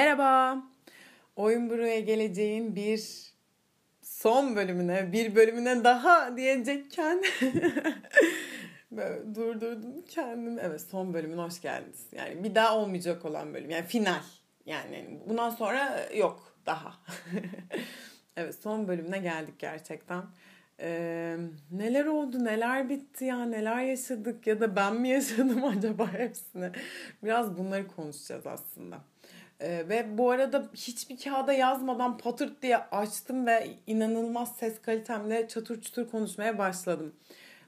Merhaba. 0.00 0.62
Oyun 1.36 1.70
buraya 1.70 2.00
geleceğin 2.00 2.76
bir 2.76 3.32
son 4.02 4.56
bölümüne, 4.56 5.12
bir 5.12 5.34
bölümüne 5.34 5.84
daha 5.84 6.36
diyecekken 6.36 7.22
durdurdum 9.34 10.04
kendimi. 10.08 10.60
Evet 10.60 10.80
son 10.90 11.14
bölümüne 11.14 11.40
hoş 11.40 11.60
geldiniz. 11.60 12.06
Yani 12.12 12.44
bir 12.44 12.54
daha 12.54 12.76
olmayacak 12.78 13.24
olan 13.24 13.54
bölüm. 13.54 13.70
Yani 13.70 13.86
final. 13.86 14.22
Yani 14.66 15.20
bundan 15.28 15.50
sonra 15.50 16.08
yok 16.14 16.56
daha. 16.66 16.92
evet 18.36 18.54
son 18.62 18.88
bölümüne 18.88 19.18
geldik 19.18 19.54
gerçekten. 19.58 20.22
Ee, 20.80 21.36
neler 21.70 22.04
oldu, 22.04 22.44
neler 22.44 22.88
bitti 22.88 23.24
ya, 23.24 23.44
neler 23.44 23.80
yaşadık 23.80 24.46
ya 24.46 24.60
da 24.60 24.76
ben 24.76 24.96
mi 24.96 25.08
yaşadım 25.08 25.64
acaba 25.78 26.12
hepsini? 26.12 26.70
Biraz 27.22 27.58
bunları 27.58 27.86
konuşacağız 27.88 28.46
aslında. 28.46 29.09
Ee, 29.60 29.88
ve 29.88 30.18
bu 30.18 30.30
arada 30.30 30.68
hiçbir 30.74 31.16
kağıda 31.16 31.52
yazmadan 31.52 32.18
patırt 32.18 32.62
diye 32.62 32.76
açtım 32.76 33.46
ve 33.46 33.70
inanılmaz 33.86 34.56
ses 34.56 34.82
kalitemle 34.82 35.48
çatır 35.48 35.80
çutur 35.80 36.10
konuşmaya 36.10 36.58
başladım. 36.58 37.12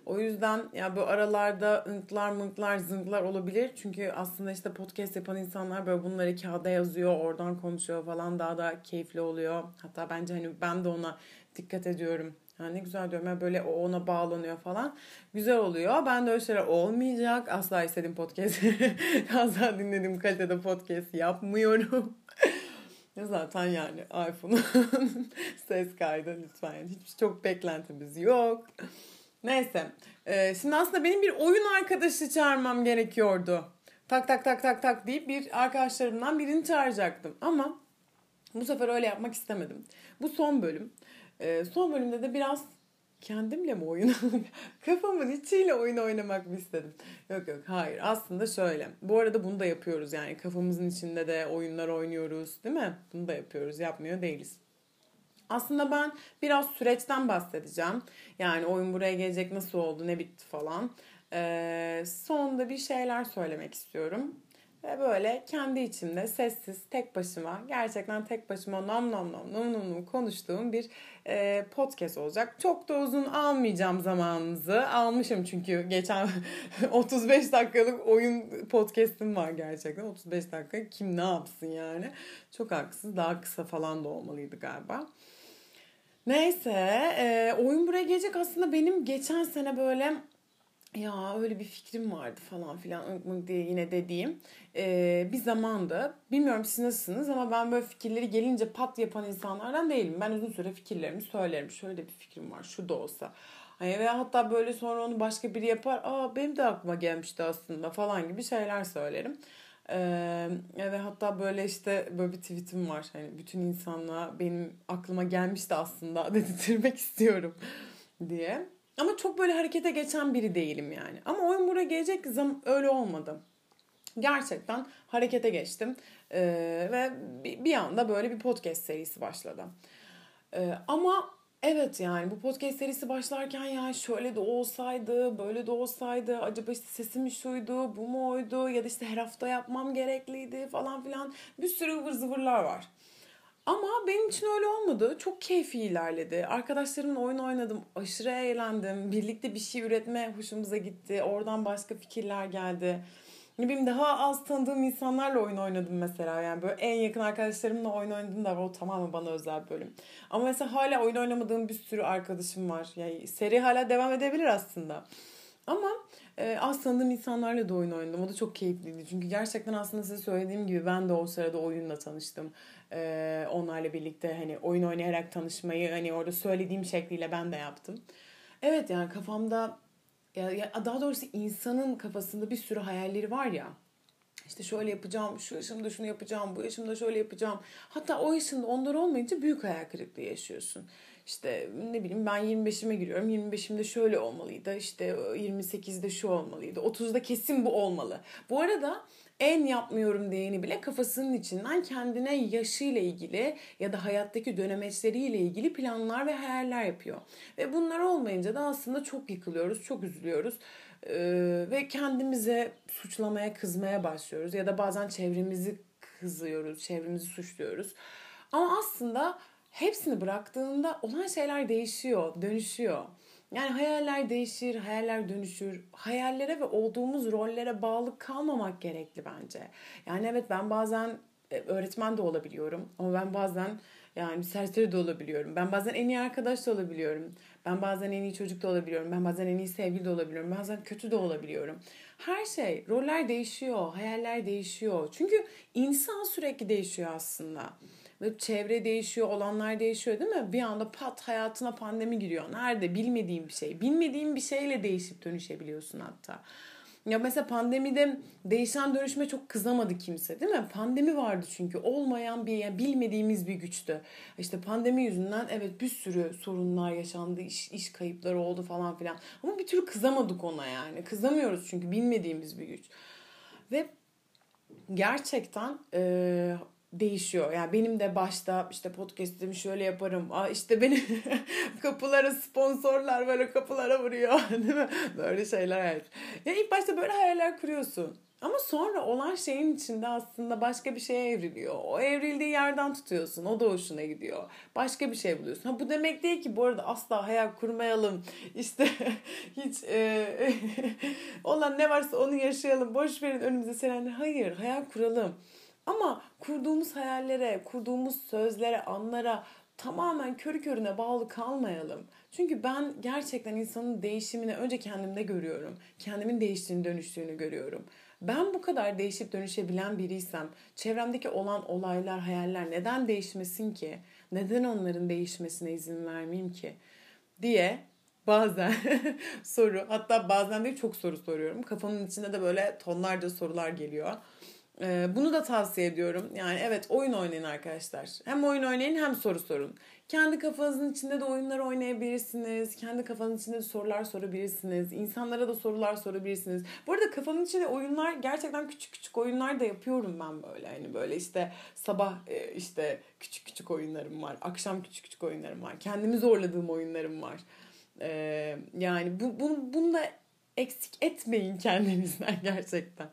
O 0.06 0.18
yüzden 0.18 0.62
ya 0.72 0.96
bu 0.96 1.00
aralarda 1.02 1.84
ınklar 1.88 2.30
mınklar 2.30 2.78
zınklar 2.78 3.22
olabilir. 3.22 3.70
Çünkü 3.76 4.10
aslında 4.16 4.52
işte 4.52 4.72
podcast 4.72 5.16
yapan 5.16 5.36
insanlar 5.36 5.86
böyle 5.86 6.02
bunları 6.02 6.36
kağıda 6.36 6.70
yazıyor, 6.70 7.20
oradan 7.20 7.60
konuşuyor 7.60 8.04
falan 8.04 8.38
daha 8.38 8.58
da 8.58 8.82
keyifli 8.82 9.20
oluyor. 9.20 9.64
Hatta 9.82 10.10
bence 10.10 10.34
hani 10.34 10.50
ben 10.60 10.84
de 10.84 10.88
ona 10.88 11.18
dikkat 11.56 11.86
ediyorum. 11.86 12.34
Yani 12.62 12.74
ne 12.74 12.78
güzel 12.80 13.10
diyorum 13.10 13.28
ya 13.28 13.40
böyle 13.40 13.62
o 13.62 13.72
ona 13.72 14.06
bağlanıyor 14.06 14.56
falan. 14.56 14.96
Güzel 15.34 15.56
oluyor. 15.56 16.06
Ben 16.06 16.26
de 16.26 16.30
öyle 16.30 16.44
şeyler 16.44 16.66
olmayacak. 16.66 17.48
Asla 17.48 17.84
istediğim 17.84 18.14
podcast, 18.14 18.60
asla 19.36 19.78
dinlediğim 19.78 20.18
kalitede 20.18 20.60
podcast 20.60 21.14
yapmıyorum. 21.14 22.18
Zaten 23.22 23.64
yani 23.64 24.00
iPhone'un 24.00 24.64
ses 25.68 25.96
kaydı 25.96 26.38
lütfen. 26.42 26.88
Hiç 26.88 27.18
çok 27.18 27.44
beklentimiz 27.44 28.16
yok. 28.16 28.66
Neyse. 29.44 29.86
Ee, 30.26 30.54
şimdi 30.54 30.76
aslında 30.76 31.04
benim 31.04 31.22
bir 31.22 31.30
oyun 31.30 31.74
arkadaşı 31.74 32.30
çağırmam 32.30 32.84
gerekiyordu. 32.84 33.64
Tak 34.08 34.28
tak 34.28 34.44
tak 34.44 34.62
tak 34.62 34.82
tak 34.82 35.06
deyip 35.06 35.28
bir 35.28 35.62
arkadaşlarımdan 35.62 36.38
birini 36.38 36.64
çağıracaktım. 36.64 37.36
Ama 37.40 37.78
bu 38.54 38.64
sefer 38.64 38.88
öyle 38.88 39.06
yapmak 39.06 39.34
istemedim. 39.34 39.84
Bu 40.20 40.28
son 40.28 40.62
bölüm. 40.62 40.92
Ee, 41.42 41.64
son 41.64 41.92
bölümde 41.92 42.22
de 42.22 42.34
biraz 42.34 42.64
kendimle 43.20 43.74
mi 43.74 43.84
oyun 43.84 44.14
kafamın 44.84 45.30
içiyle 45.30 45.74
oyun 45.74 45.96
oynamak 45.96 46.46
mı 46.46 46.56
istedim? 46.56 46.94
Yok 47.30 47.48
yok 47.48 47.58
hayır 47.66 48.00
aslında 48.02 48.46
şöyle. 48.46 48.88
Bu 49.02 49.18
arada 49.18 49.44
bunu 49.44 49.60
da 49.60 49.66
yapıyoruz 49.66 50.12
yani 50.12 50.36
kafamızın 50.36 50.88
içinde 50.88 51.26
de 51.26 51.46
oyunlar 51.46 51.88
oynuyoruz 51.88 52.64
değil 52.64 52.76
mi? 52.76 52.98
Bunu 53.12 53.28
da 53.28 53.32
yapıyoruz 53.32 53.80
yapmıyor 53.80 54.22
değiliz. 54.22 54.56
Aslında 55.48 55.90
ben 55.90 56.12
biraz 56.42 56.70
süreçten 56.70 57.28
bahsedeceğim. 57.28 58.02
Yani 58.38 58.66
oyun 58.66 58.92
buraya 58.92 59.14
gelecek 59.14 59.52
nasıl 59.52 59.78
oldu 59.78 60.06
ne 60.06 60.18
bitti 60.18 60.44
falan. 60.44 60.90
Ee, 61.32 62.04
sonunda 62.06 62.68
bir 62.68 62.78
şeyler 62.78 63.24
söylemek 63.24 63.74
istiyorum. 63.74 64.34
Ve 64.84 64.98
böyle 65.00 65.42
kendi 65.46 65.80
içimde 65.80 66.26
sessiz 66.26 66.82
tek 66.90 67.16
başıma 67.16 67.62
gerçekten 67.68 68.24
tek 68.24 68.50
başıma 68.50 68.86
nam 68.86 69.10
nam 69.10 69.32
nam 69.32 69.52
nam 69.52 69.72
nam 69.72 69.90
nam 69.90 70.04
konuştuğum 70.04 70.72
bir 70.72 70.86
e, 71.26 71.64
podcast 71.74 72.18
olacak. 72.18 72.56
Çok 72.58 72.88
da 72.88 72.98
uzun 72.98 73.24
almayacağım 73.24 74.00
zamanınızı. 74.00 74.88
Almışım 74.88 75.44
çünkü 75.44 75.82
geçen 75.88 76.28
35 76.90 77.52
dakikalık 77.52 78.06
oyun 78.06 78.66
podcast'im 78.70 79.36
var 79.36 79.50
gerçekten. 79.50 80.04
35 80.04 80.52
dakika 80.52 80.88
kim 80.88 81.16
ne 81.16 81.24
yapsın 81.24 81.66
yani. 81.66 82.10
Çok 82.56 82.70
haksız. 82.70 83.16
Daha 83.16 83.40
kısa 83.40 83.64
falan 83.64 84.04
da 84.04 84.08
olmalıydı 84.08 84.56
galiba. 84.58 85.06
Neyse 86.26 86.70
e, 87.18 87.54
oyun 87.58 87.86
buraya 87.86 88.02
gelecek 88.02 88.36
aslında 88.36 88.72
benim 88.72 89.04
geçen 89.04 89.44
sene 89.44 89.76
böyle 89.76 90.14
ya 90.94 91.38
öyle 91.38 91.58
bir 91.58 91.64
fikrim 91.64 92.12
vardı 92.12 92.40
falan 92.50 92.76
filan 92.78 93.04
diye 93.46 93.58
yine 93.60 93.90
dediğim 93.90 94.40
ee, 94.76 95.28
bir 95.32 95.38
zamandı. 95.38 96.14
Bilmiyorum 96.30 96.64
siz 96.64 96.78
nasılsınız 96.84 97.28
ama 97.28 97.50
ben 97.50 97.72
böyle 97.72 97.86
fikirleri 97.86 98.30
gelince 98.30 98.68
pat 98.72 98.98
yapan 98.98 99.24
insanlardan 99.24 99.90
değilim. 99.90 100.16
Ben 100.20 100.30
uzun 100.30 100.50
süre 100.50 100.72
fikirlerimi 100.72 101.22
söylerim. 101.22 101.70
Şöyle 101.70 102.06
bir 102.06 102.12
fikrim 102.12 102.50
var 102.50 102.62
şu 102.62 102.88
da 102.88 102.94
olsa. 102.94 103.32
Hani 103.78 103.98
ve 103.98 104.08
hatta 104.08 104.50
böyle 104.50 104.72
sonra 104.72 105.04
onu 105.04 105.20
başka 105.20 105.54
biri 105.54 105.66
yapar. 105.66 106.00
Aa 106.04 106.36
benim 106.36 106.56
de 106.56 106.64
aklıma 106.64 106.94
gelmişti 106.94 107.42
aslında 107.42 107.90
falan 107.90 108.28
gibi 108.28 108.42
şeyler 108.42 108.84
söylerim. 108.84 109.36
Ee, 109.88 110.48
ve 110.76 110.98
hatta 110.98 111.40
böyle 111.40 111.64
işte 111.64 112.08
böyle 112.18 112.32
bir 112.32 112.40
tweetim 112.40 112.88
var. 112.88 113.06
Hani 113.12 113.38
bütün 113.38 113.60
insanlığa 113.60 114.38
benim 114.38 114.76
aklıma 114.88 115.24
gelmişti 115.24 115.74
aslında 115.74 116.34
dedirtmek 116.34 116.96
istiyorum 116.96 117.54
diye. 118.28 118.68
Ama 118.98 119.16
çok 119.16 119.38
böyle 119.38 119.52
harekete 119.52 119.90
geçen 119.90 120.34
biri 120.34 120.54
değilim 120.54 120.92
yani. 120.92 121.20
Ama 121.24 121.38
oyun 121.48 121.68
buraya 121.68 121.84
gelecek 121.84 122.26
zaman 122.26 122.62
öyle 122.64 122.88
olmadı. 122.88 123.40
Gerçekten 124.18 124.86
harekete 125.06 125.50
geçtim. 125.50 125.96
Ee, 126.30 126.88
ve 126.92 127.10
bir 127.64 127.74
anda 127.74 128.08
böyle 128.08 128.30
bir 128.30 128.38
podcast 128.38 128.84
serisi 128.84 129.20
başladı. 129.20 129.64
Ee, 130.54 130.72
ama 130.88 131.30
evet 131.62 132.00
yani 132.00 132.30
bu 132.30 132.40
podcast 132.40 132.78
serisi 132.78 133.08
başlarken 133.08 133.64
yani 133.64 133.94
şöyle 133.94 134.34
de 134.34 134.40
olsaydı, 134.40 135.38
böyle 135.38 135.66
de 135.66 135.70
olsaydı, 135.70 136.38
acaba 136.38 136.72
işte 136.72 136.86
sesim 136.86 137.30
şuydu, 137.30 137.96
bu 137.96 138.08
mu 138.08 138.28
oydu 138.30 138.68
ya 138.68 138.84
da 138.84 138.88
işte 138.88 139.06
her 139.06 139.16
hafta 139.16 139.48
yapmam 139.48 139.94
gerekliydi 139.94 140.68
falan 140.72 141.04
filan 141.04 141.34
bir 141.58 141.68
sürü 141.68 141.92
ıvır 141.92 142.12
zıvırlar 142.12 142.64
var. 142.64 142.88
Ama 143.66 143.88
benim 144.06 144.28
için 144.28 144.46
öyle 144.56 144.66
olmadı. 144.66 145.16
Çok 145.18 145.40
keyfi 145.42 145.80
ilerledi. 145.80 146.46
Arkadaşlarımla 146.46 147.20
oyun 147.20 147.38
oynadım. 147.38 147.84
Aşırı 147.94 148.30
eğlendim. 148.30 149.12
Birlikte 149.12 149.54
bir 149.54 149.58
şey 149.58 149.82
üretme 149.82 150.34
hoşumuza 150.36 150.76
gitti. 150.76 151.22
Oradan 151.22 151.64
başka 151.64 151.94
fikirler 151.94 152.46
geldi. 152.46 153.04
Ne 153.58 153.64
bileyim 153.68 153.86
daha 153.86 154.18
az 154.18 154.44
tanıdığım 154.44 154.82
insanlarla 154.82 155.40
oyun 155.40 155.56
oynadım 155.56 155.98
mesela. 155.98 156.42
Yani 156.42 156.62
böyle 156.62 156.74
en 156.74 156.94
yakın 156.94 157.20
arkadaşlarımla 157.20 157.92
oyun 157.92 158.10
oynadım 158.10 158.44
da 158.44 158.58
o 158.58 158.72
tamamen 158.72 159.12
bana 159.12 159.30
özel 159.30 159.70
bölüm. 159.70 159.94
Ama 160.30 160.44
mesela 160.44 160.72
hala 160.72 161.02
oyun 161.02 161.16
oynamadığım 161.16 161.68
bir 161.68 161.74
sürü 161.74 162.02
arkadaşım 162.02 162.70
var. 162.70 162.88
Yani 162.96 163.26
seri 163.26 163.60
hala 163.60 163.88
devam 163.88 164.12
edebilir 164.12 164.46
aslında. 164.46 165.04
Ama 165.66 165.88
e, 166.38 166.58
az 166.58 166.82
tanıdığım 166.82 167.10
insanlarla 167.10 167.68
da 167.68 167.74
oyun 167.74 167.90
oynadım. 167.90 168.22
O 168.22 168.28
da 168.28 168.34
çok 168.34 168.56
keyifliydi. 168.56 169.06
Çünkü 169.06 169.28
gerçekten 169.28 169.72
aslında 169.72 170.02
size 170.02 170.18
söylediğim 170.18 170.66
gibi 170.66 170.86
ben 170.86 171.08
de 171.08 171.12
o 171.12 171.26
sırada 171.26 171.58
oyunla 171.58 171.98
tanıştım. 171.98 172.52
E, 172.92 173.46
onlarla 173.50 173.92
birlikte 173.92 174.34
hani 174.34 174.58
oyun 174.58 174.82
oynayarak 174.82 175.32
tanışmayı 175.32 175.90
hani 175.90 176.12
orada 176.12 176.32
söylediğim 176.32 176.84
şekliyle 176.84 177.32
ben 177.32 177.52
de 177.52 177.56
yaptım. 177.56 178.00
Evet 178.62 178.90
yani 178.90 179.08
kafamda 179.08 179.78
ya, 180.36 180.50
ya 180.50 180.72
daha 180.84 181.00
doğrusu 181.00 181.26
insanın 181.32 181.94
kafasında 181.94 182.50
bir 182.50 182.56
sürü 182.56 182.80
hayalleri 182.80 183.30
var 183.30 183.46
ya. 183.46 183.66
İşte 184.46 184.62
şöyle 184.62 184.90
yapacağım, 184.90 185.40
şu 185.40 185.54
yaşımda 185.54 185.90
şunu 185.90 186.06
yapacağım, 186.06 186.56
bu 186.56 186.62
yaşımda 186.62 186.96
şöyle 186.96 187.18
yapacağım. 187.18 187.60
Hatta 187.88 188.20
o 188.20 188.32
yaşında 188.32 188.66
onlar 188.66 188.94
olmayınca 188.94 189.42
büyük 189.42 189.64
hayal 189.64 189.84
kırıklığı 189.84 190.22
yaşıyorsun. 190.22 190.86
İşte 191.26 191.68
ne 191.92 192.04
bileyim 192.04 192.26
ben 192.26 192.44
25'ime 192.44 192.94
giriyorum. 192.94 193.28
25'imde 193.28 193.84
şöyle 193.84 194.18
olmalıydı. 194.18 194.76
İşte 194.76 195.16
28'de 195.36 196.10
şu 196.10 196.28
olmalıydı. 196.28 196.80
30'da 196.80 197.22
kesin 197.22 197.64
bu 197.64 197.82
olmalı. 197.82 198.20
Bu 198.50 198.60
arada 198.60 199.04
en 199.40 199.66
yapmıyorum 199.66 200.30
diyeni 200.30 200.62
bile 200.62 200.80
kafasının 200.80 201.32
içinden 201.32 201.82
kendine 201.82 202.34
yaşıyla 202.34 203.00
ilgili 203.00 203.56
ya 203.80 203.92
da 203.92 204.04
hayattaki 204.04 204.56
dönemeçleriyle 204.56 205.38
ilgili 205.38 205.72
planlar 205.72 206.26
ve 206.26 206.32
hayaller 206.32 206.84
yapıyor. 206.84 207.20
Ve 207.58 207.72
bunlar 207.72 208.00
olmayınca 208.00 208.54
da 208.54 208.60
aslında 208.60 209.04
çok 209.04 209.30
yıkılıyoruz, 209.30 209.84
çok 209.84 210.02
üzülüyoruz. 210.04 210.58
Ee, 211.06 211.66
ve 211.70 211.88
kendimize 211.88 212.72
suçlamaya, 212.88 213.54
kızmaya 213.54 214.04
başlıyoruz. 214.04 214.54
Ya 214.54 214.66
da 214.66 214.78
bazen 214.78 215.08
çevremizi 215.08 215.76
kızıyoruz, 216.20 216.82
çevremizi 216.82 217.26
suçluyoruz. 217.26 217.94
Ama 218.52 218.78
aslında 218.78 219.38
hepsini 219.70 220.20
bıraktığında 220.20 220.98
olan 221.02 221.26
şeyler 221.26 221.68
değişiyor, 221.68 222.42
dönüşüyor. 222.42 223.04
Yani 223.52 223.70
hayaller 223.70 224.30
değişir, 224.30 224.74
hayaller 224.74 225.28
dönüşür. 225.28 225.84
Hayallere 225.92 226.60
ve 226.60 226.64
olduğumuz 226.64 227.32
rollere 227.32 227.82
bağlı 227.82 228.18
kalmamak 228.18 228.80
gerekli 228.80 229.24
bence. 229.24 229.68
Yani 230.06 230.26
evet 230.26 230.44
ben 230.50 230.70
bazen 230.70 231.18
e, 231.50 231.60
öğretmen 231.60 232.16
de 232.16 232.22
olabiliyorum 232.22 232.88
ama 232.98 233.12
ben 233.12 233.34
bazen 233.34 233.80
yani 234.16 234.44
serseri 234.44 234.92
de 234.92 234.96
olabiliyorum. 234.96 235.56
Ben 235.56 235.72
bazen 235.72 235.94
en 235.94 236.08
iyi 236.08 236.20
arkadaş 236.20 236.66
da 236.66 236.72
olabiliyorum. 236.72 237.34
Ben 237.64 237.82
bazen 237.82 238.12
en 238.12 238.22
iyi 238.22 238.34
çocuk 238.34 238.62
da 238.62 238.68
olabiliyorum. 238.68 239.12
Ben 239.12 239.24
bazen 239.24 239.46
en 239.46 239.58
iyi 239.58 239.68
sevgili 239.68 240.04
de 240.04 240.10
olabiliyorum. 240.10 240.50
Bazen 240.58 240.82
kötü 240.84 241.10
de 241.10 241.16
olabiliyorum. 241.16 241.78
Her 242.18 242.44
şey, 242.44 242.84
roller 242.88 243.28
değişiyor, 243.28 243.94
hayaller 243.94 244.46
değişiyor. 244.46 245.08
Çünkü 245.12 245.44
insan 245.74 246.24
sürekli 246.24 246.68
değişiyor 246.68 247.10
aslında. 247.14 247.62
Çevre 248.38 248.84
değişiyor, 248.84 249.28
olanlar 249.28 249.80
değişiyor 249.80 250.20
değil 250.20 250.30
mi? 250.30 250.52
Bir 250.52 250.62
anda 250.62 250.90
pat 250.90 251.20
hayatına 251.20 251.74
pandemi 251.74 252.18
giriyor. 252.18 252.52
Nerede? 252.52 252.94
Bilmediğin 252.94 253.48
bir 253.48 253.52
şey. 253.52 253.80
Bilmediğin 253.80 254.36
bir 254.36 254.40
şeyle 254.40 254.82
değişip 254.82 255.24
dönüşebiliyorsun 255.24 256.00
hatta. 256.00 256.42
Ya 257.06 257.18
mesela 257.18 257.46
pandemide 257.46 258.20
değişen 258.44 258.94
dönüşme 258.94 259.28
çok 259.28 259.48
kızamadı 259.48 259.98
kimse 259.98 260.40
değil 260.40 260.52
mi? 260.52 260.68
Pandemi 260.72 261.16
vardı 261.16 261.46
çünkü 261.50 261.78
olmayan 261.78 262.46
bir 262.46 262.56
yani 262.56 262.78
bilmediğimiz 262.78 263.46
bir 263.46 263.54
güçtü. 263.54 264.00
İşte 264.38 264.60
pandemi 264.60 265.04
yüzünden 265.04 265.46
evet 265.50 265.80
bir 265.80 265.88
sürü 265.88 266.34
sorunlar 266.34 266.92
yaşandı, 266.92 267.40
iş, 267.40 267.70
iş 267.70 267.92
kayıpları 267.92 268.38
oldu 268.38 268.62
falan 268.62 268.98
filan. 268.98 269.16
Ama 269.42 269.58
bir 269.58 269.66
türlü 269.66 269.84
kızamadık 269.84 270.44
ona 270.44 270.66
yani. 270.66 271.04
Kızamıyoruz 271.04 271.66
çünkü 271.70 271.90
bilmediğimiz 271.90 272.58
bir 272.58 272.66
güç. 272.66 272.84
Ve 273.72 273.86
gerçekten 274.94 275.78
e, 275.94 276.56
değişiyor. 276.92 277.52
Yani 277.52 277.72
benim 277.72 278.00
de 278.00 278.14
başta 278.14 278.68
işte 278.70 278.92
podcast'imi 278.92 279.56
şöyle 279.56 279.84
yaparım. 279.84 280.28
Aa 280.32 280.48
işte 280.48 280.80
beni 280.80 281.02
kapılara 281.82 282.30
sponsorlar 282.30 283.26
böyle 283.26 283.50
kapılara 283.50 284.02
vuruyor. 284.02 284.32
Değil 284.50 284.74
mi? 284.74 284.88
Böyle 285.16 285.44
şeyler. 285.44 286.02
Ya 286.44 286.54
ilk 286.54 286.70
başta 286.70 286.96
böyle 286.96 287.12
hayaller 287.12 287.60
kuruyorsun. 287.60 288.16
Ama 288.42 288.58
sonra 288.58 289.06
olan 289.06 289.34
şeyin 289.34 289.76
içinde 289.76 290.08
aslında 290.08 290.60
başka 290.60 290.94
bir 290.94 291.00
şeye 291.00 291.30
evriliyor. 291.30 291.74
O 291.84 292.00
evrildiği 292.00 292.50
yerden 292.50 292.94
tutuyorsun. 292.94 293.44
O 293.44 293.60
da 293.60 293.64
hoşuna 293.64 294.02
gidiyor. 294.02 294.50
Başka 294.76 295.10
bir 295.10 295.16
şey 295.16 295.38
buluyorsun. 295.38 295.70
Ha 295.70 295.80
bu 295.80 295.88
demek 295.88 296.22
değil 296.22 296.42
ki 296.42 296.56
bu 296.56 296.64
arada 296.64 296.86
asla 296.86 297.26
hayal 297.28 297.54
kurmayalım. 297.54 298.24
İşte 298.54 298.88
hiç 299.56 299.84
e, 299.84 300.26
olan 301.44 301.78
ne 301.78 301.90
varsa 301.90 302.16
onu 302.16 302.34
yaşayalım. 302.34 302.94
Boş 302.94 303.22
verin 303.22 303.40
önümüze 303.40 303.74
serenler. 303.74 304.10
Hayır 304.10 304.56
hayal 304.56 304.84
kuralım. 304.84 305.34
Ama 305.86 306.22
kurduğumuz 306.38 306.96
hayallere, 306.96 307.62
kurduğumuz 307.64 308.22
sözlere, 308.22 308.82
anlara 308.84 309.44
tamamen 309.76 310.36
körü 310.36 310.60
körüne 310.60 310.98
bağlı 310.98 311.28
kalmayalım. 311.28 312.06
Çünkü 312.30 312.62
ben 312.62 312.94
gerçekten 313.00 313.56
insanın 313.56 314.02
değişimini 314.02 314.56
önce 314.56 314.78
kendimde 314.78 315.22
görüyorum. 315.22 315.78
Kendimin 315.98 316.40
değiştiğini, 316.40 316.84
dönüştüğünü 316.84 317.36
görüyorum. 317.36 317.84
Ben 318.22 318.54
bu 318.54 318.60
kadar 318.60 318.98
değişip 318.98 319.32
dönüşebilen 319.32 319.98
biriysem, 319.98 320.48
çevremdeki 320.76 321.28
olan 321.28 321.70
olaylar, 321.70 322.20
hayaller 322.20 322.70
neden 322.70 323.08
değişmesin 323.08 323.74
ki? 323.74 323.98
Neden 324.32 324.64
onların 324.64 325.08
değişmesine 325.08 325.72
izin 325.72 326.06
vermeyeyim 326.06 326.52
ki? 326.52 326.76
diye 327.42 327.78
bazen 328.26 328.74
soru, 329.42 329.84
hatta 329.88 330.28
bazen 330.28 330.64
de 330.64 330.76
çok 330.76 330.96
soru 330.96 331.16
soruyorum. 331.16 331.62
Kafamın 331.62 332.06
içinde 332.06 332.32
de 332.32 332.42
böyle 332.42 332.78
tonlarca 332.78 333.30
sorular 333.30 333.68
geliyor. 333.68 334.16
Ee, 334.80 335.08
bunu 335.16 335.32
da 335.32 335.42
tavsiye 335.42 335.86
ediyorum. 335.86 336.30
Yani 336.34 336.60
evet 336.62 336.86
oyun 336.88 337.12
oynayın 337.12 337.42
arkadaşlar. 337.42 338.08
Hem 338.24 338.44
oyun 338.44 338.62
oynayın 338.62 338.96
hem 338.96 339.14
soru 339.14 339.38
sorun. 339.38 339.74
Kendi 340.08 340.38
kafanızın 340.38 340.92
içinde 340.92 341.20
de 341.20 341.24
oyunlar 341.24 341.58
oynayabilirsiniz. 341.58 342.76
Kendi 342.76 343.04
kafanızın 343.04 343.36
içinde 343.36 343.56
de 343.56 343.62
sorular 343.62 344.04
sorabilirsiniz. 344.04 344.92
İnsanlara 344.92 345.48
da 345.48 345.54
sorular 345.54 345.96
sorabilirsiniz. 345.96 346.62
Bu 346.86 346.92
arada 346.92 347.10
kafamın 347.10 347.44
içinde 347.44 347.66
oyunlar 347.66 348.12
gerçekten 348.12 348.68
küçük 348.68 348.92
küçük 348.92 349.18
oyunlar 349.18 349.60
da 349.60 349.64
yapıyorum 349.64 350.20
ben 350.20 350.42
böyle. 350.42 350.68
Hani 350.68 350.94
böyle 350.94 351.16
işte 351.16 351.52
sabah 351.74 352.14
e, 352.26 352.52
işte 352.52 353.00
küçük 353.20 353.46
küçük 353.46 353.70
oyunlarım 353.70 354.22
var. 354.22 354.36
Akşam 354.40 354.82
küçük 354.82 355.04
küçük 355.04 355.22
oyunlarım 355.22 355.62
var. 355.62 355.80
Kendimi 355.80 356.16
zorladığım 356.18 356.70
oyunlarım 356.70 357.22
var. 357.22 357.40
Ee, 358.00 358.56
yani 358.78 359.20
bu, 359.20 359.40
bu, 359.40 359.74
bunu 359.74 359.92
da 359.92 360.00
eksik 360.56 360.98
etmeyin 361.00 361.56
kendinizden 361.58 362.38
gerçekten 362.42 363.08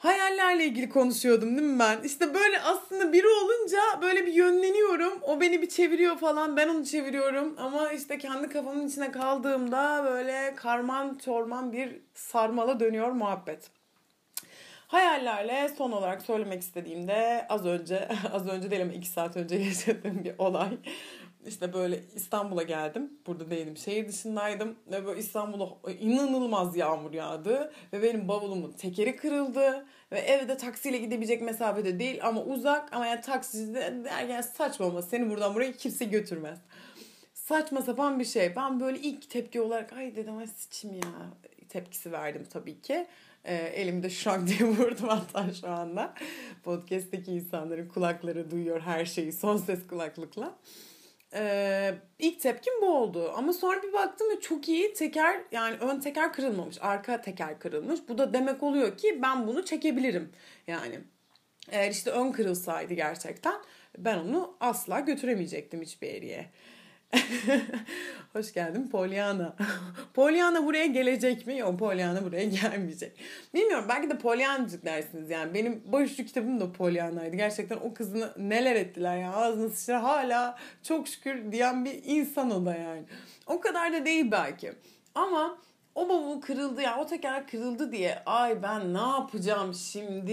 hayallerle 0.00 0.64
ilgili 0.64 0.88
konuşuyordum 0.88 1.58
değil 1.58 1.68
mi 1.68 1.78
ben? 1.78 2.02
İşte 2.02 2.34
böyle 2.34 2.60
aslında 2.60 3.12
biri 3.12 3.26
olunca 3.26 3.78
böyle 4.02 4.26
bir 4.26 4.32
yönleniyorum. 4.32 5.18
O 5.22 5.40
beni 5.40 5.62
bir 5.62 5.68
çeviriyor 5.68 6.16
falan 6.16 6.56
ben 6.56 6.68
onu 6.68 6.84
çeviriyorum. 6.84 7.54
Ama 7.58 7.92
işte 7.92 8.18
kendi 8.18 8.48
kafamın 8.48 8.88
içine 8.88 9.12
kaldığımda 9.12 10.04
böyle 10.04 10.54
karman 10.56 11.18
çorman 11.24 11.72
bir 11.72 12.00
sarmala 12.14 12.80
dönüyor 12.80 13.10
muhabbet. 13.10 13.70
Hayallerle 14.86 15.70
son 15.78 15.92
olarak 15.92 16.22
söylemek 16.22 16.62
istediğimde 16.62 17.46
az 17.48 17.66
önce 17.66 18.08
az 18.32 18.48
önce 18.48 18.70
değil 18.70 18.82
ama 18.82 18.92
iki 18.92 19.08
saat 19.08 19.36
önce 19.36 19.56
yaşadığım 19.68 20.24
bir 20.24 20.34
olay. 20.38 20.78
İşte 21.46 21.72
böyle 21.72 22.00
İstanbul'a 22.14 22.62
geldim. 22.62 23.10
Burada 23.26 23.50
değilim. 23.50 23.76
Şehir 23.76 24.08
dışındaydım. 24.08 24.76
Ve 24.90 25.06
böyle 25.06 25.20
İstanbul'a 25.20 25.92
inanılmaz 25.92 26.76
yağmur 26.76 27.12
yağdı. 27.12 27.72
Ve 27.92 28.02
benim 28.02 28.28
bavulumun 28.28 28.72
tekeri 28.72 29.16
kırıldı. 29.16 29.86
Ve 30.12 30.18
evde 30.18 30.56
taksiyle 30.56 30.98
gidebilecek 30.98 31.42
mesafede 31.42 31.98
değil 31.98 32.20
ama 32.22 32.42
uzak. 32.42 32.92
Ama 32.92 33.06
yani 33.06 33.20
takside 33.20 34.04
derken 34.04 34.40
saçma 34.40 34.86
ama 34.86 35.02
seni 35.02 35.30
buradan 35.30 35.54
buraya 35.54 35.72
kimse 35.72 36.04
götürmez. 36.04 36.58
Saçma 37.34 37.82
sapan 37.82 38.18
bir 38.18 38.24
şey. 38.24 38.56
Ben 38.56 38.80
böyle 38.80 38.98
ilk 38.98 39.30
tepki 39.30 39.60
olarak 39.60 39.92
ay 39.92 40.16
dedim 40.16 40.36
ay 40.36 40.46
sıçım 40.46 40.94
ya 40.94 41.30
tepkisi 41.68 42.12
verdim 42.12 42.46
tabii 42.50 42.80
ki. 42.80 43.06
E, 43.44 43.54
elimde 43.54 44.10
şak 44.10 44.46
diye 44.46 44.58
vurdum 44.68 45.08
hatta 45.08 45.54
şu 45.54 45.68
anda. 45.68 46.14
Podcast'teki 46.62 47.32
insanların 47.32 47.88
kulakları 47.88 48.50
duyuyor 48.50 48.80
her 48.80 49.04
şeyi 49.04 49.32
son 49.32 49.56
ses 49.56 49.86
kulaklıkla. 49.86 50.56
Ee, 51.34 51.94
ilk 52.18 52.40
tepkim 52.40 52.74
bu 52.82 52.86
oldu. 52.94 53.32
Ama 53.36 53.52
sonra 53.52 53.82
bir 53.82 53.92
baktım 53.92 54.30
ve 54.30 54.40
çok 54.40 54.68
iyi 54.68 54.92
teker 54.94 55.40
yani 55.52 55.76
ön 55.76 56.00
teker 56.00 56.32
kırılmamış. 56.32 56.76
Arka 56.80 57.20
teker 57.20 57.58
kırılmış. 57.58 58.00
Bu 58.08 58.18
da 58.18 58.32
demek 58.32 58.62
oluyor 58.62 58.96
ki 58.96 59.22
ben 59.22 59.46
bunu 59.46 59.64
çekebilirim. 59.64 60.32
Yani 60.66 61.00
eğer 61.70 61.90
işte 61.90 62.10
ön 62.10 62.32
kırılsaydı 62.32 62.94
gerçekten 62.94 63.54
ben 63.98 64.18
onu 64.18 64.56
asla 64.60 65.00
götüremeyecektim 65.00 65.82
hiçbir 65.82 66.22
yere. 66.22 66.50
Hoş 68.32 68.52
geldin 68.52 68.88
Pollyanna. 68.88 69.56
Pollyanna 70.14 70.66
buraya 70.66 70.86
gelecek 70.86 71.46
mi? 71.46 71.58
Yok 71.58 71.78
Pollyanna 71.78 72.24
buraya 72.24 72.44
gelmeyecek. 72.62 73.12
Bilmiyorum 73.54 73.84
belki 73.88 74.10
de 74.10 74.18
Pollyannacık 74.18 74.84
dersiniz 74.84 75.30
yani. 75.30 75.54
Benim 75.54 75.82
başucu 75.92 76.24
kitabım 76.24 76.60
da 76.60 76.72
Pollyanna'ydı. 76.72 77.36
Gerçekten 77.36 77.76
o 77.76 77.94
kızını 77.94 78.32
neler 78.36 78.76
ettiler 78.76 79.16
ya. 79.16 79.32
Ağzına 79.32 79.68
sıçrar 79.68 80.00
hala 80.00 80.58
çok 80.82 81.08
şükür 81.08 81.52
diyen 81.52 81.84
bir 81.84 82.00
insan 82.04 82.50
o 82.50 82.66
da 82.66 82.74
yani. 82.74 83.02
O 83.46 83.60
kadar 83.60 83.92
da 83.92 84.04
değil 84.04 84.30
belki. 84.30 84.72
Ama 85.14 85.58
o 85.94 86.08
bavul 86.08 86.40
kırıldı 86.40 86.82
ya 86.82 86.98
o 87.00 87.06
teker 87.06 87.46
kırıldı 87.46 87.92
diye 87.92 88.22
ay 88.26 88.62
ben 88.62 88.94
ne 88.94 88.98
yapacağım 88.98 89.74
şimdi? 89.74 90.30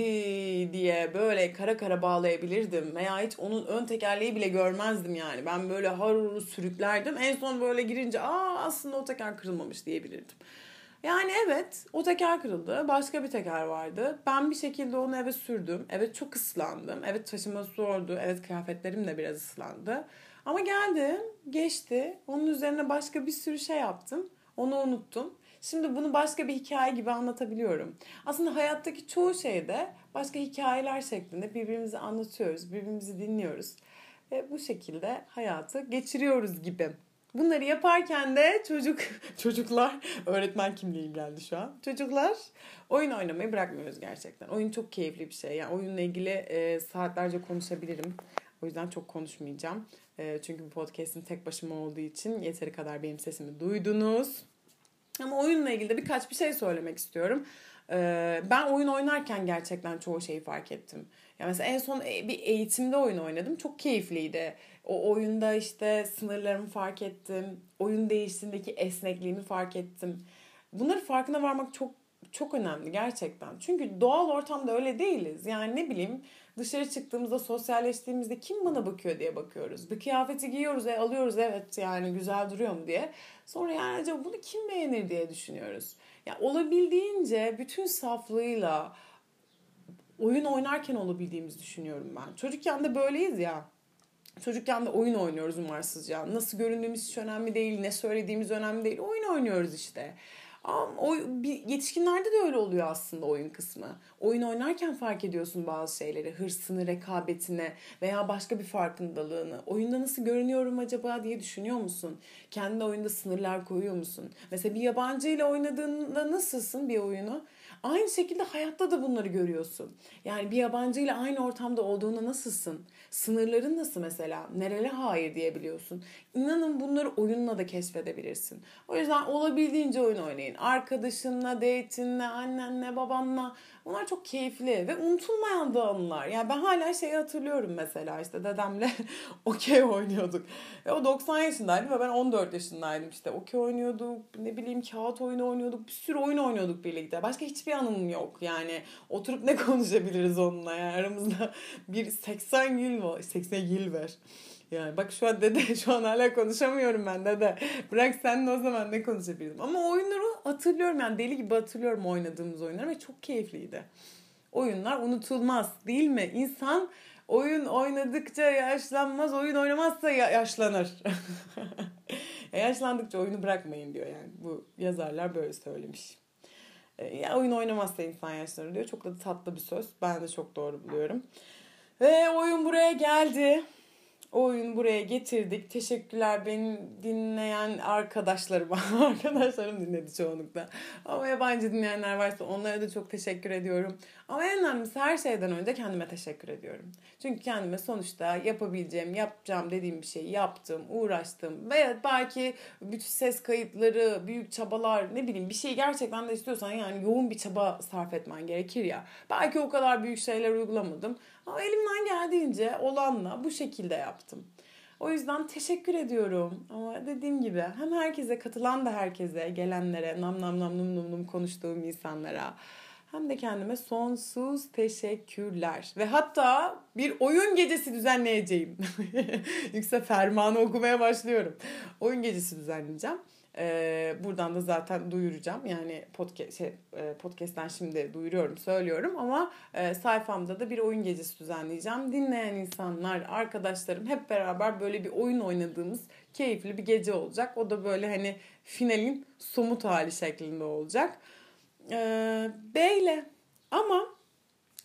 diye 0.74 1.12
böyle 1.14 1.54
kara 1.54 1.78
kara 1.78 2.02
bağlayabilirdim. 2.02 2.96
Veya 2.96 3.20
hiç 3.20 3.40
onun 3.40 3.66
ön 3.66 3.86
tekerleği 3.86 4.36
bile 4.36 4.48
görmezdim 4.48 5.16
yani. 5.16 5.46
Ben 5.46 5.70
böyle 5.70 5.88
haruru 5.88 6.42
sürüklerdim. 6.42 7.18
En 7.18 7.36
son 7.36 7.62
böyle 7.62 7.82
girince 7.82 8.22
aa 8.22 8.60
aslında 8.60 8.98
o 8.98 9.06
teker 9.06 9.38
kırılmamış. 9.38 9.86
diyebilirdim. 9.86 10.36
Yani 11.04 11.32
evet 11.46 11.86
o 11.94 12.04
teker 12.04 12.42
kırıldı. 12.42 12.86
Başka 12.88 13.24
bir 13.24 13.28
teker 13.32 13.64
vardı. 13.64 14.20
Ben 14.26 14.52
bir 14.52 14.56
şekilde 14.56 14.98
onu 14.98 15.18
eve 15.18 15.34
sürdüm. 15.34 15.86
Evet 15.90 16.16
çok 16.16 16.36
ıslandım. 16.36 17.04
Evet 17.04 17.28
taşıması 17.28 17.72
zordu. 17.72 18.20
Evet 18.22 18.48
kıyafetlerim 18.48 19.08
de 19.08 19.18
biraz 19.18 19.36
ıslandı. 19.36 20.08
Ama 20.46 20.60
geldim 20.60 21.22
geçti. 21.50 22.20
Onun 22.28 22.48
üzerine 22.48 22.90
başka 22.90 23.26
bir 23.26 23.32
sürü 23.32 23.60
şey 23.60 23.78
yaptım. 23.78 24.30
Onu 24.58 24.76
unuttum. 24.76 25.34
Şimdi 25.62 25.96
bunu 25.96 26.14
başka 26.14 26.48
bir 26.48 26.54
hikaye 26.54 26.94
gibi 26.94 27.12
anlatabiliyorum. 27.12 27.96
Aslında 28.26 28.56
hayattaki 28.56 29.08
çoğu 29.08 29.34
şeyde 29.34 29.94
başka 30.14 30.40
hikayeler 30.40 31.02
şeklinde 31.02 31.54
birbirimizi 31.54 31.98
anlatıyoruz, 31.98 32.74
birbirimizi 32.74 33.20
dinliyoruz. 33.20 33.76
Ve 34.32 34.52
bu 34.52 34.60
şekilde 34.60 35.26
hayatı 35.28 35.82
geçiriyoruz 35.90 36.62
gibi. 36.62 36.92
Bunları 37.34 37.64
yaparken 37.64 38.36
de 38.36 38.64
çocuk 38.68 39.00
çocuklar 39.38 40.00
öğretmen 40.26 40.76
kimliğim 40.76 41.14
geldi 41.14 41.42
şu 41.42 41.58
an. 41.58 41.80
Çocuklar 41.86 42.38
oyun 42.90 43.12
oynamayı 43.12 43.52
bırakmıyoruz 43.52 44.00
gerçekten. 44.00 44.48
Oyun 44.48 44.72
çok 44.72 44.92
keyifli 44.92 45.30
bir 45.30 45.34
şey. 45.34 45.58
Yani 45.58 45.76
oyunla 45.76 46.02
ilgili 46.02 46.30
e, 46.30 46.80
saatlerce 46.80 47.42
konuşabilirim. 47.42 48.14
O 48.62 48.66
yüzden 48.66 48.90
çok 48.90 49.08
konuşmayacağım. 49.08 49.86
E, 50.20 50.40
çünkü 50.42 50.66
bu 50.66 50.70
podcast'in 50.70 51.22
tek 51.22 51.46
başıma 51.46 51.76
olduğu 51.76 52.00
için 52.00 52.42
yeteri 52.42 52.72
kadar 52.72 53.04
benim 53.04 53.20
sesimi 53.20 53.60
duydunuz. 53.60 54.44
Ama 55.24 55.40
oyunla 55.40 55.70
ilgili 55.70 55.90
de 55.90 55.98
birkaç 55.98 56.30
bir 56.30 56.36
şey 56.36 56.54
söylemek 56.54 56.98
istiyorum. 56.98 57.46
Ee, 57.92 58.42
ben 58.50 58.68
oyun 58.68 58.88
oynarken 58.88 59.46
gerçekten 59.46 59.98
çoğu 59.98 60.22
şeyi 60.22 60.44
fark 60.44 60.72
ettim. 60.72 61.08
Yani 61.40 61.48
mesela 61.48 61.70
en 61.70 61.78
son 61.78 62.02
e, 62.02 62.28
bir 62.28 62.40
eğitimde 62.40 62.98
oyun 62.98 63.18
oynadım. 63.18 63.56
Çok 63.56 63.80
keyifliydi. 63.80 64.56
O 64.84 65.12
oyunda 65.12 65.54
işte 65.54 66.06
sınırlarımı 66.06 66.68
fark 66.68 67.02
ettim. 67.02 67.62
Oyun 67.80 68.10
değiştiğindeki 68.10 68.72
esnekliğimi 68.72 69.42
fark 69.42 69.76
ettim. 69.76 70.26
Bunları 70.74 71.00
farkına 71.00 71.42
varmak 71.42 71.74
çok 71.74 71.92
çok 72.32 72.54
önemli 72.54 72.92
gerçekten. 72.92 73.60
Çünkü 73.60 74.02
doğal 74.02 74.30
ortamda 74.30 74.72
öyle 74.76 75.00
değiliz. 75.00 75.46
Yani 75.46 75.76
ne 75.76 75.90
bileyim 75.90 76.22
dışarı 76.58 76.90
çıktığımızda 76.90 77.40
sosyalleştiğimizde 77.40 78.40
kim 78.40 78.66
bana 78.66 78.86
bakıyor 78.86 79.20
diye 79.20 79.36
bakıyoruz. 79.36 79.92
Bir 79.92 80.00
kıyafeti 80.00 80.52
giyiyoruz 80.52 80.88
e 80.88 80.98
alıyoruz 80.98 81.38
evet 81.38 81.78
yani 81.78 82.14
güzel 82.14 82.50
duruyor 82.50 82.74
mu 82.74 82.88
diye. 82.88 83.12
Sonra 83.46 83.74
yani 83.74 84.02
acaba 84.02 84.26
bunu 84.26 84.42
kim 84.42 84.70
beğenir 84.70 85.10
diye 85.10 85.30
düşünüyoruz. 85.30 85.96
Ya 86.26 86.34
yani 86.34 86.46
olabildiğince 86.46 87.56
bütün 87.60 87.86
saflığıyla 87.86 88.96
oyun 90.20 90.46
oynarken 90.46 90.96
olabildiğimizi 90.96 91.60
düşünüyorum 91.60 92.14
ben. 92.16 92.36
Çocukken 92.36 92.84
de 92.84 92.96
böyleyiz 92.96 93.40
ya. 93.40 93.66
Çocukken 94.46 94.86
de 94.86 94.90
oyun 94.90 95.14
oynuyoruz 95.14 95.58
umarsızca. 95.58 96.34
Nasıl 96.34 96.58
göründüğümüz 96.58 97.08
hiç 97.08 97.18
önemli 97.18 97.56
değil, 97.56 97.80
ne 97.80 97.92
söylediğimiz 97.92 98.52
önemli 98.52 98.86
değil. 98.86 99.00
Oyun 99.00 99.24
oynuyoruz 99.24 99.74
işte. 99.74 100.14
Ama 100.68 100.92
o, 100.98 101.16
bir, 101.28 101.64
yetişkinlerde 101.68 102.32
de 102.32 102.46
öyle 102.46 102.58
oluyor 102.58 102.88
aslında 102.88 103.26
oyun 103.26 103.50
kısmı. 103.50 103.88
Oyun 104.20 104.42
oynarken 104.42 104.96
fark 104.96 105.24
ediyorsun 105.24 105.68
bazı 105.68 105.98
şeyleri. 105.98 106.32
Hırsını, 106.32 106.88
rekabetine 106.88 107.74
veya 108.02 108.28
başka 108.28 108.60
bir 108.60 108.64
farkındalığını. 108.64 109.62
Oyunda 109.66 110.02
nasıl 110.02 110.26
görünüyorum 110.26 110.80
acaba 110.80 111.24
diye 111.24 111.40
düşünüyor 111.40 111.78
musun? 111.78 112.20
Kendi 112.52 112.84
oyunda 112.84 113.10
sınırlar 113.10 113.66
koyuyor 113.66 113.96
musun? 113.96 114.32
Mesela 114.52 114.76
bir 114.76 114.82
yabancı 114.82 115.28
ile 115.30 115.46
oynadığında 115.46 116.32
nasılsın 116.32 116.90
bir 116.90 116.98
oyunu? 116.98 117.46
Aynı 117.84 118.10
şekilde 118.10 118.44
hayatta 118.44 118.92
da 118.92 119.02
bunları 119.02 119.28
görüyorsun. 119.28 119.92
Yani 120.26 120.52
bir 120.52 120.58
yabancı 120.58 121.00
ile 121.00 121.14
aynı 121.14 121.46
ortamda 121.46 121.82
olduğunda 121.82 122.26
nasılsın? 122.26 122.86
Sınırların 123.10 123.78
nasıl 123.78 124.02
mesela? 124.02 124.48
Nereye 124.56 124.88
hayır 124.88 125.36
diyebiliyorsun? 125.36 126.04
İnanın 126.34 126.80
bunları 126.80 127.10
oyunla 127.10 127.58
da 127.58 127.66
keşfedebilirsin. 127.66 128.62
O 128.88 128.98
yüzden 128.98 129.26
olabildiğince 129.26 130.02
oyun 130.02 130.22
oynayın. 130.22 130.56
Arkadaşınla, 130.56 131.56
date'inle, 131.56 132.24
annenle, 132.28 132.96
babanla. 132.96 133.56
Bunlar 133.86 134.08
çok 134.08 134.26
keyifli 134.26 134.88
ve 134.88 134.98
unutulmayan 134.98 135.74
da 135.74 135.88
anılar. 135.90 136.28
Yani 136.28 136.50
ben 136.50 136.58
hala 136.58 136.94
şeyi 136.94 137.16
hatırlıyorum 137.16 137.72
mesela 137.76 138.22
işte 138.22 138.44
dedemle 138.44 138.92
okey 139.46 139.84
oynuyorduk. 139.84 140.46
Ve 140.86 140.92
o 140.92 141.04
90 141.06 141.38
yaşındaydı 141.38 141.90
ve 141.90 142.00
ben 142.00 142.10
14 142.10 142.54
yaşındaydım 142.54 143.10
işte. 143.10 143.32
Okey 143.32 143.60
oynuyorduk, 143.60 144.22
ne 144.38 144.58
bileyim 144.58 144.82
kağıt 144.82 145.22
oyunu 145.22 145.50
oynuyorduk, 145.50 145.88
bir 145.88 145.92
sürü 145.92 146.18
oyun 146.18 146.38
oynuyorduk 146.38 146.84
birlikte. 146.84 147.24
Başka 147.24 147.46
hiçbir 147.68 147.78
anım 147.78 148.10
yok 148.10 148.38
yani. 148.42 148.82
Oturup 149.10 149.44
ne 149.44 149.56
konuşabiliriz 149.56 150.40
onunla 150.40 150.76
yani 150.76 150.92
aramızda 150.92 151.54
bir 151.88 152.06
80 152.06 152.78
yıl 152.78 153.04
var, 153.04 153.22
80 153.22 153.58
yıl 153.60 153.94
var. 153.94 154.12
Yani 154.72 154.98
bak 154.98 155.12
şu 155.12 155.28
an 155.28 155.42
dede 155.42 155.76
şu 155.76 155.94
an 155.94 156.04
hala 156.04 156.34
konuşamıyorum 156.34 157.06
ben 157.06 157.26
dede. 157.26 157.56
Bırak 157.92 158.16
sen 158.22 158.48
de 158.48 158.52
o 158.52 158.60
zaman 158.60 158.92
ne 158.92 159.04
konuşabilirim. 159.04 159.62
Ama 159.62 159.90
oyunları 159.90 160.24
hatırlıyorum 160.44 161.00
yani 161.00 161.18
deli 161.18 161.38
gibi 161.38 161.54
hatırlıyorum 161.54 162.06
oynadığımız 162.06 162.62
oyunları 162.62 162.90
ve 162.90 163.00
çok 163.00 163.24
keyifliydi. 163.24 163.84
Oyunlar 164.52 164.98
unutulmaz 164.98 165.74
değil 165.88 166.10
mi? 166.10 166.32
İnsan 166.34 166.90
oyun 167.28 167.66
oynadıkça 167.66 168.44
yaşlanmaz, 168.44 169.34
oyun 169.34 169.56
oynamazsa 169.56 170.10
yaşlanır. 170.10 170.90
yaşlandıkça 172.54 173.20
oyunu 173.20 173.44
bırakmayın 173.44 173.94
diyor 173.94 174.08
yani. 174.08 174.30
Bu 174.44 174.66
yazarlar 174.78 175.36
böyle 175.36 175.54
söylemiş. 175.54 176.27
E, 177.00 177.18
ya 177.18 177.38
oyun 177.38 177.52
oynamazsa 177.52 178.04
insan 178.04 178.34
yaşlanır 178.34 178.76
diyor. 178.76 178.86
Çok 178.86 179.04
da 179.04 179.18
tatlı 179.18 179.56
bir 179.56 179.60
söz. 179.60 179.88
Ben 180.02 180.22
de 180.22 180.28
çok 180.28 180.56
doğru 180.56 180.84
buluyorum. 180.84 181.24
Ve 182.02 182.30
oyun 182.30 182.66
buraya 182.66 182.92
geldi. 182.92 183.64
O 184.32 184.44
oyunu 184.44 184.76
buraya 184.76 185.02
getirdik. 185.02 185.70
Teşekkürler 185.72 186.46
beni 186.46 186.80
dinleyen 187.04 187.78
arkadaşlarım. 187.78 188.70
Arkadaşlarım 189.02 189.86
dinledi 189.86 190.14
çoğunlukla. 190.14 190.70
Ama 191.06 191.28
yabancı 191.28 191.74
dinleyenler 191.74 192.16
varsa 192.16 192.44
onlara 192.44 192.82
da 192.82 192.90
çok 192.90 193.10
teşekkür 193.10 193.50
ediyorum. 193.50 193.98
Ama 194.28 194.46
en 194.46 194.60
önemlisi 194.60 195.00
her 195.00 195.18
şeyden 195.18 195.52
önce 195.52 195.74
kendime 195.74 196.08
teşekkür 196.08 196.48
ediyorum. 196.48 196.92
Çünkü 197.22 197.40
kendime 197.40 197.78
sonuçta 197.78 198.36
yapabileceğim, 198.36 199.16
yapacağım 199.16 199.72
dediğim 199.72 200.02
bir 200.02 200.08
şeyi 200.08 200.32
yaptım, 200.32 200.82
uğraştım. 200.90 201.70
Veya 201.70 201.98
belki 202.04 202.54
bütün 202.82 203.00
ses 203.06 203.44
kayıtları, 203.44 204.28
büyük 204.28 204.52
çabalar 204.52 205.16
ne 205.16 205.28
bileyim 205.28 205.50
bir 205.50 205.54
şey 205.54 205.76
gerçekten 205.76 206.30
de 206.30 206.34
istiyorsan 206.34 206.72
yani 206.72 207.04
yoğun 207.04 207.30
bir 207.30 207.38
çaba 207.38 207.80
sarf 207.82 208.14
etmen 208.14 208.48
gerekir 208.48 208.86
ya. 208.86 209.06
Belki 209.30 209.60
o 209.60 209.70
kadar 209.70 210.04
büyük 210.04 210.20
şeyler 210.20 210.52
uygulamadım. 210.52 211.18
Ama 211.46 211.62
elimden 211.62 212.06
geldiğince 212.06 212.78
olanla 212.78 213.44
bu 213.44 213.52
şekilde 213.52 213.96
yaptım. 213.96 214.48
O 215.00 215.10
yüzden 215.10 215.48
teşekkür 215.48 215.94
ediyorum. 215.94 216.66
Ama 216.74 217.06
dediğim 217.06 217.42
gibi 217.42 217.66
hem 217.78 217.92
herkese 217.92 218.40
katılan 218.40 218.86
da 218.86 218.94
herkese, 218.94 219.50
gelenlere, 219.50 220.22
nam 220.22 220.42
nam 220.42 220.60
nam 220.60 220.78
num 220.78 220.96
num 220.96 221.12
num 221.12 221.26
konuştuğum 221.26 221.84
insanlara 221.84 222.54
hem 223.12 223.30
de 223.30 223.38
kendime 223.38 223.76
sonsuz 223.76 224.72
teşekkürler. 224.72 225.94
Ve 225.98 226.06
hatta 226.06 226.80
bir 226.98 227.14
oyun 227.20 227.56
gecesi 227.56 227.94
düzenleyeceğim. 227.94 228.78
Yüksek 229.74 230.04
fermanı 230.04 230.60
okumaya 230.60 231.00
başlıyorum. 231.00 231.58
Oyun 232.00 232.22
gecesi 232.22 232.58
düzenleyeceğim. 232.58 233.18
Ee, 233.60 234.16
buradan 234.24 234.56
da 234.56 234.62
zaten 234.62 235.12
duyuracağım. 235.12 235.66
Yani 235.66 236.06
podcast 236.14 236.58
şey, 236.58 236.74
e, 236.94 237.14
podcast'ten 237.14 237.68
şimdi 237.68 238.14
duyuruyorum, 238.14 238.58
söylüyorum 238.58 239.18
ama 239.18 239.52
e, 239.74 239.94
sayfamda 239.94 240.60
da 240.60 240.70
bir 240.70 240.80
oyun 240.80 241.04
gecesi 241.04 241.40
düzenleyeceğim. 241.40 242.12
Dinleyen 242.12 242.56
insanlar, 242.56 243.26
arkadaşlarım 243.30 244.06
hep 244.06 244.30
beraber 244.30 244.80
böyle 244.80 245.04
bir 245.04 245.10
oyun 245.10 245.40
oynadığımız 245.40 246.02
keyifli 246.34 246.78
bir 246.78 246.84
gece 246.84 247.14
olacak. 247.14 247.58
O 247.58 247.70
da 247.70 247.84
böyle 247.84 248.10
hani 248.10 248.36
finalin 248.64 249.26
somut 249.40 249.84
hali 249.84 250.12
şeklinde 250.12 250.64
olacak. 250.64 251.20
Ee, 251.92 252.52
böyle 252.76 253.26
ama 253.72 254.18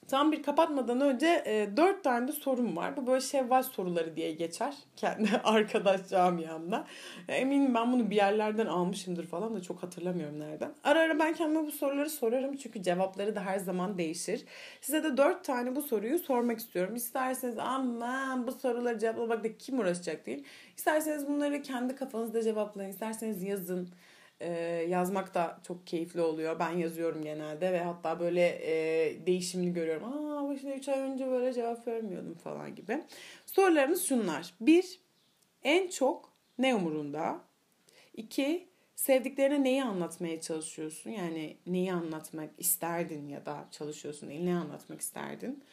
Tam 0.09 0.33
bir 0.33 0.43
kapatmadan 0.43 1.01
önce 1.01 1.43
e, 1.47 1.77
dört 1.77 2.05
tane 2.05 2.29
de 2.29 2.33
sorum 2.33 2.77
var. 2.77 2.97
Bu 2.97 3.07
böyle 3.07 3.21
şevval 3.21 3.63
soruları 3.63 4.17
diye 4.17 4.33
geçer 4.33 4.75
kendi 4.97 5.29
arkadaş 5.45 6.09
camiamda. 6.09 6.87
E, 7.29 7.35
eminim 7.35 7.75
ben 7.75 7.93
bunu 7.93 8.11
bir 8.11 8.17
yerlerden 8.17 8.67
almışımdır 8.67 9.27
falan 9.27 9.55
da 9.55 9.63
çok 9.63 9.83
hatırlamıyorum 9.83 10.41
nereden. 10.41 10.75
Ara 10.85 11.01
ara 11.01 11.19
ben 11.19 11.35
kendime 11.35 11.67
bu 11.67 11.71
soruları 11.71 12.11
sorarım 12.11 12.57
çünkü 12.57 12.83
cevapları 12.83 13.37
da 13.37 13.41
her 13.45 13.59
zaman 13.59 13.99
değişir. 13.99 14.45
Size 14.81 15.05
de 15.05 15.17
dört 15.17 15.45
tane 15.45 15.77
bu 15.77 15.83
soruyu 15.83 16.19
sormak 16.19 16.59
istiyorum. 16.59 16.95
İsterseniz 16.95 17.59
aman 17.59 18.47
bu 18.47 18.53
soruları 18.53 18.99
cevaplamakta 18.99 19.57
kim 19.59 19.79
uğraşacak 19.79 20.27
değil. 20.27 20.45
İsterseniz 20.77 21.29
bunları 21.29 21.63
kendi 21.63 21.95
kafanızda 21.95 22.43
cevaplayın. 22.43 22.91
İsterseniz 22.91 23.43
yazın 23.43 23.89
e, 24.43 24.51
yazmak 24.89 25.35
da 25.35 25.61
çok 25.67 25.87
keyifli 25.87 26.21
oluyor. 26.21 26.59
Ben 26.59 26.71
yazıyorum 26.71 27.23
genelde 27.23 27.73
ve 27.73 27.81
hatta 27.81 28.21
böyle 28.21 28.47
e, 28.47 29.27
değişimli 29.27 29.73
görüyorum. 29.73 30.05
Aa 30.05 30.49
başına 30.49 30.75
3 30.75 30.89
ay 30.89 31.01
önce 31.01 31.31
böyle 31.31 31.53
cevap 31.53 31.87
vermiyordum 31.87 32.35
falan 32.35 32.75
gibi. 32.75 33.03
Sorularımız 33.47 34.05
şunlar. 34.05 34.55
1. 34.61 35.01
En 35.65 35.89
çok 35.89 36.33
ne 36.59 36.75
umurunda? 36.75 37.41
2. 38.15 38.69
Sevdiklerine 38.97 39.65
neyi 39.65 39.85
anlatmaya 39.85 40.41
çalışıyorsun? 40.41 41.11
Yani 41.11 41.57
neyi 41.67 41.93
anlatmak 41.93 42.51
isterdin 42.59 43.29
ya 43.29 43.47
da 43.47 43.69
çalışıyorsun 43.71 44.29
değil, 44.29 44.45
ne 44.45 44.57
anlatmak 44.57 45.01
isterdin? 45.01 45.65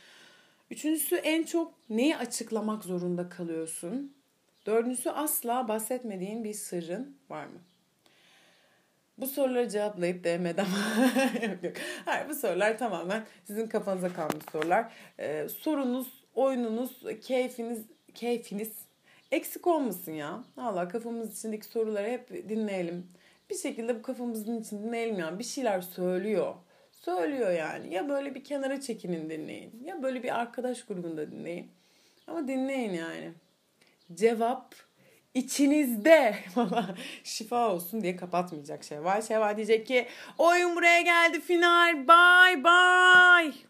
Üçüncüsü 0.71 1.15
en 1.15 1.43
çok 1.43 1.73
neyi 1.89 2.17
açıklamak 2.17 2.83
zorunda 2.83 3.29
kalıyorsun? 3.29 4.13
Dördüncüsü 4.65 5.09
asla 5.09 5.67
bahsetmediğin 5.67 6.43
bir 6.43 6.53
sırrın 6.53 7.17
var 7.29 7.45
mı? 7.45 7.59
Bu 9.21 9.27
soruları 9.27 9.69
cevaplayıp 9.69 10.23
DM'den 10.23 10.65
yok 11.49 11.63
yok. 11.63 11.73
Hayır 12.05 12.29
bu 12.29 12.35
sorular 12.35 12.77
tamamen 12.77 13.25
sizin 13.43 13.67
kafanıza 13.67 14.13
kalmış 14.13 14.45
sorular. 14.51 14.93
Ee, 15.19 15.47
sorunuz, 15.49 16.23
oyununuz, 16.35 17.03
keyfiniz, 17.21 17.85
keyfiniz 18.13 18.71
eksik 19.31 19.67
olmasın 19.67 20.11
ya. 20.11 20.43
Allah 20.57 20.87
kafamız 20.87 21.39
içindeki 21.39 21.65
soruları 21.65 22.07
hep 22.07 22.49
dinleyelim. 22.49 23.07
Bir 23.49 23.55
şekilde 23.55 23.99
bu 23.99 24.01
kafamızın 24.01 24.61
içinde 24.61 24.83
dinleyelim 24.83 25.19
yani. 25.19 25.39
Bir 25.39 25.43
şeyler 25.43 25.81
söylüyor. 25.81 26.55
Söylüyor 26.91 27.51
yani. 27.51 27.93
Ya 27.93 28.09
böyle 28.09 28.35
bir 28.35 28.43
kenara 28.43 28.81
çekinin 28.81 29.29
dinleyin. 29.29 29.83
Ya 29.85 30.03
böyle 30.03 30.23
bir 30.23 30.39
arkadaş 30.39 30.85
grubunda 30.85 31.31
dinleyin. 31.31 31.71
Ama 32.27 32.47
dinleyin 32.47 32.93
yani. 32.93 33.33
Cevap 34.13 34.75
içinizde 35.39 36.35
falan 36.55 36.97
şifa 37.23 37.69
olsun 37.69 38.01
diye 38.01 38.15
kapatmayacak 38.15 38.91
var. 39.03 39.21
Şey 39.21 39.39
var 39.39 39.57
diyecek 39.57 39.87
ki 39.87 40.07
oyun 40.37 40.75
buraya 40.75 41.01
geldi 41.01 41.41
final 41.41 42.07
bye 42.07 42.63
bye. 42.63 43.68